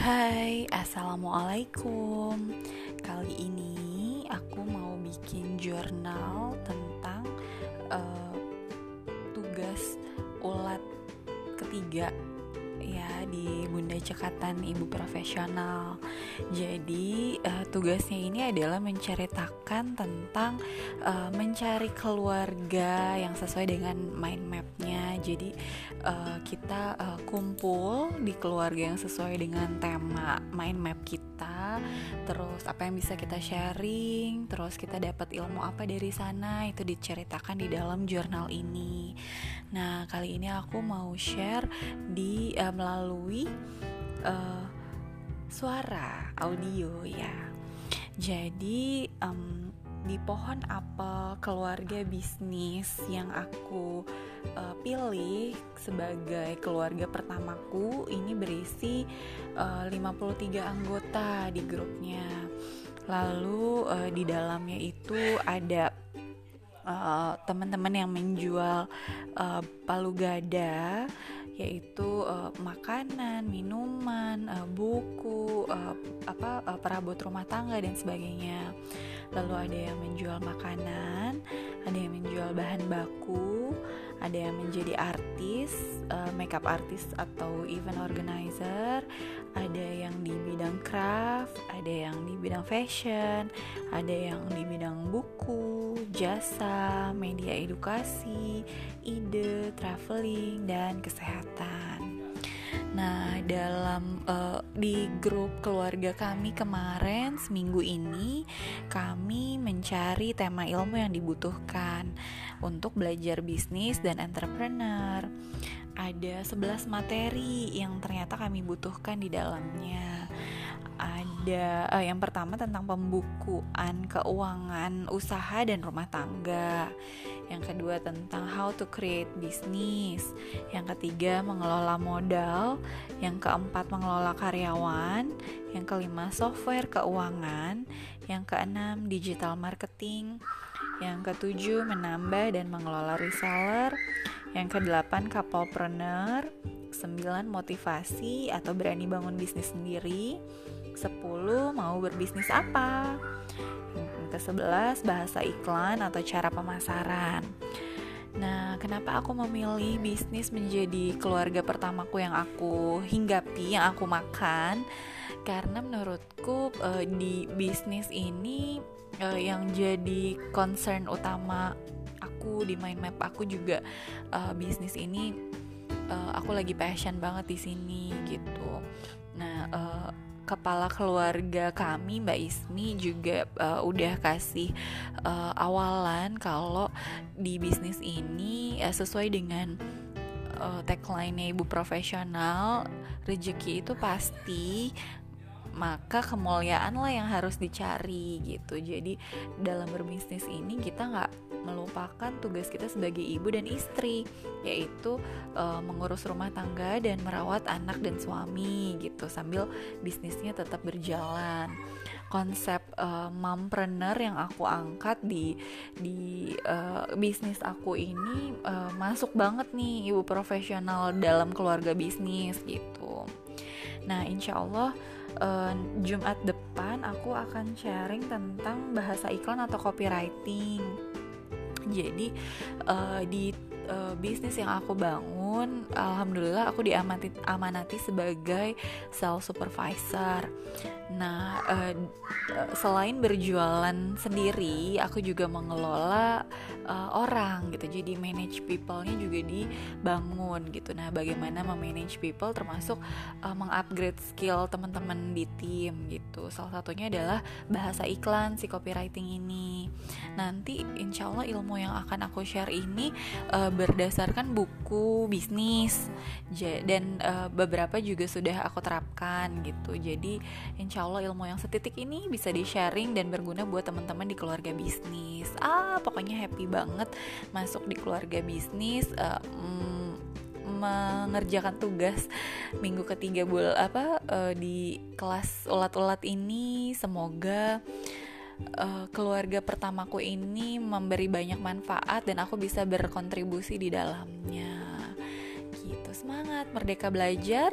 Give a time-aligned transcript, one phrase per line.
[0.00, 2.32] Hai, assalamualaikum.
[3.04, 3.76] Kali ini
[4.32, 7.28] aku mau bikin jurnal tentang
[7.92, 8.32] uh,
[9.36, 10.00] tugas
[10.40, 10.80] ulat
[11.60, 12.08] ketiga
[12.80, 16.00] ya di Bunda Cekatan Ibu Profesional.
[16.48, 20.56] Jadi uh, tugasnya ini adalah menceritakan tentang
[21.04, 24.89] uh, mencari keluarga yang sesuai dengan mind mapnya.
[25.20, 25.52] Jadi
[26.02, 31.78] uh, kita uh, kumpul di keluarga yang sesuai dengan tema mind map kita.
[32.24, 37.60] Terus apa yang bisa kita sharing, terus kita dapat ilmu apa dari sana itu diceritakan
[37.60, 39.12] di dalam jurnal ini.
[39.70, 41.68] Nah, kali ini aku mau share
[42.10, 43.46] di uh, melalui
[44.24, 44.64] uh,
[45.50, 47.34] suara audio ya.
[48.20, 49.72] Jadi um,
[50.04, 54.04] di pohon apel keluarga bisnis yang aku
[54.56, 59.04] uh, pilih sebagai keluarga pertamaku ini berisi
[59.56, 62.26] uh, 53 anggota di grupnya.
[63.10, 65.92] Lalu uh, di dalamnya itu ada
[66.86, 68.88] uh, teman-teman yang menjual
[69.36, 71.04] uh, palu gada
[71.60, 75.92] yaitu uh, makanan, minuman, uh, buku, uh,
[76.24, 78.72] apa uh, perabot rumah tangga dan sebagainya.
[79.36, 81.44] Lalu ada yang menjual makanan,
[81.84, 83.39] ada yang menjual bahan baku,
[84.30, 85.74] ada yang menjadi artis,
[86.14, 89.02] uh, makeup artist atau event organizer,
[89.58, 93.50] ada yang di bidang craft, ada yang di bidang fashion,
[93.90, 98.62] ada yang di bidang buku, jasa, media edukasi,
[99.02, 102.30] ide, traveling, dan kesehatan.
[102.94, 108.46] Nah, dalam uh, di grup keluarga kami kemarin seminggu ini
[108.86, 112.14] kami mencari tema ilmu yang dibutuhkan
[112.62, 115.26] untuk belajar bisnis dan entrepreneur.
[115.98, 120.19] Ada 11 materi yang ternyata kami butuhkan di dalamnya
[121.40, 126.92] ada uh, yang pertama tentang pembukuan keuangan usaha dan rumah tangga.
[127.48, 130.36] Yang kedua tentang how to create business.
[130.68, 132.76] Yang ketiga mengelola modal.
[133.24, 135.32] Yang keempat mengelola karyawan.
[135.72, 137.88] Yang kelima software keuangan.
[138.28, 140.44] Yang keenam digital marketing.
[141.00, 143.96] Yang ketujuh menambah dan mengelola reseller.
[144.52, 146.52] Yang kedelapan couplepreneur.
[146.92, 150.36] Sembilan motivasi atau berani bangun bisnis sendiri
[150.94, 153.18] 10 mau berbisnis apa
[154.30, 157.42] ke-11 bahasa iklan atau cara pemasaran
[158.38, 164.86] Nah, kenapa aku memilih bisnis menjadi keluarga pertamaku yang aku hinggapi, yang aku makan?
[165.42, 168.78] Karena menurutku uh, di bisnis ini
[169.18, 171.74] uh, yang jadi concern utama
[172.22, 173.82] aku di mind map aku juga
[174.30, 175.34] uh, bisnis ini
[176.10, 178.82] aku lagi passion banget di sini gitu.
[179.38, 179.70] Nah,
[180.50, 184.74] kepala keluarga kami Mbak Ismi juga uh, udah kasih
[185.22, 186.90] uh, awalan kalau
[187.38, 189.78] di bisnis ini uh, sesuai dengan
[190.58, 192.90] uh, tagline-nya ibu profesional
[193.30, 194.90] rezeki itu pasti
[195.74, 198.78] maka kemuliaan lah yang harus dicari gitu.
[198.78, 199.16] Jadi
[199.60, 201.32] dalam berbisnis ini kita nggak
[201.64, 204.24] melupakan tugas kita sebagai ibu dan istri
[204.64, 205.20] yaitu
[205.56, 209.68] uh, mengurus rumah tangga dan merawat anak dan suami gitu sambil
[210.00, 211.68] bisnisnya tetap berjalan.
[212.30, 215.58] Konsep uh, mompreneur yang aku angkat di
[215.98, 223.26] di uh, bisnis aku ini uh, masuk banget nih ibu profesional dalam keluarga bisnis gitu.
[224.06, 224.94] Nah insya Allah
[225.38, 230.82] uh, Jumat depan aku akan sharing tentang bahasa iklan atau copywriting.
[231.90, 232.34] Jadi
[232.90, 233.54] uh, di
[233.90, 238.78] uh, bisnis yang aku bangun, alhamdulillah aku diamanati amanati sebagai
[239.10, 240.46] sales supervisor.
[241.10, 241.94] Nah, uh,
[242.78, 246.46] selain berjualan sendiri, aku juga mengelola
[246.86, 247.90] uh, orang gitu.
[248.00, 250.94] Jadi manage people-nya juga dibangun gitu.
[250.94, 253.02] Nah, bagaimana memanage people termasuk
[253.42, 256.46] uh, mengupgrade skill teman-teman di tim gitu.
[256.54, 259.90] Salah satunya adalah bahasa iklan si copywriting ini.
[260.38, 263.10] Nanti insya Allah ilmu yang akan aku share ini
[263.50, 266.12] uh, berdasarkan buku bisnis
[266.84, 269.96] dan uh, beberapa juga sudah aku terapkan gitu.
[269.96, 270.36] Jadi
[270.76, 274.72] insya Allah ilmu yang setitik ini bisa di sharing dan berguna buat teman-teman di keluarga
[274.76, 277.08] bisnis ah pokoknya happy banget
[277.54, 280.12] masuk di keluarga bisnis uh, mm,
[280.80, 282.30] mengerjakan tugas
[282.80, 288.09] minggu ketiga bul apa uh, di kelas ulat-ulat ini semoga uh,
[289.12, 294.80] keluarga pertamaku ini memberi banyak manfaat dan aku bisa berkontribusi di dalamnya
[295.80, 297.72] gitu semangat merdeka belajar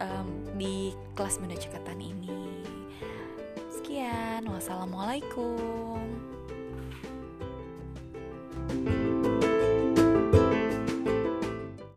[0.00, 2.62] um, di kelas benda cekatan ini.
[3.72, 6.35] Sekian, wassalamualaikum.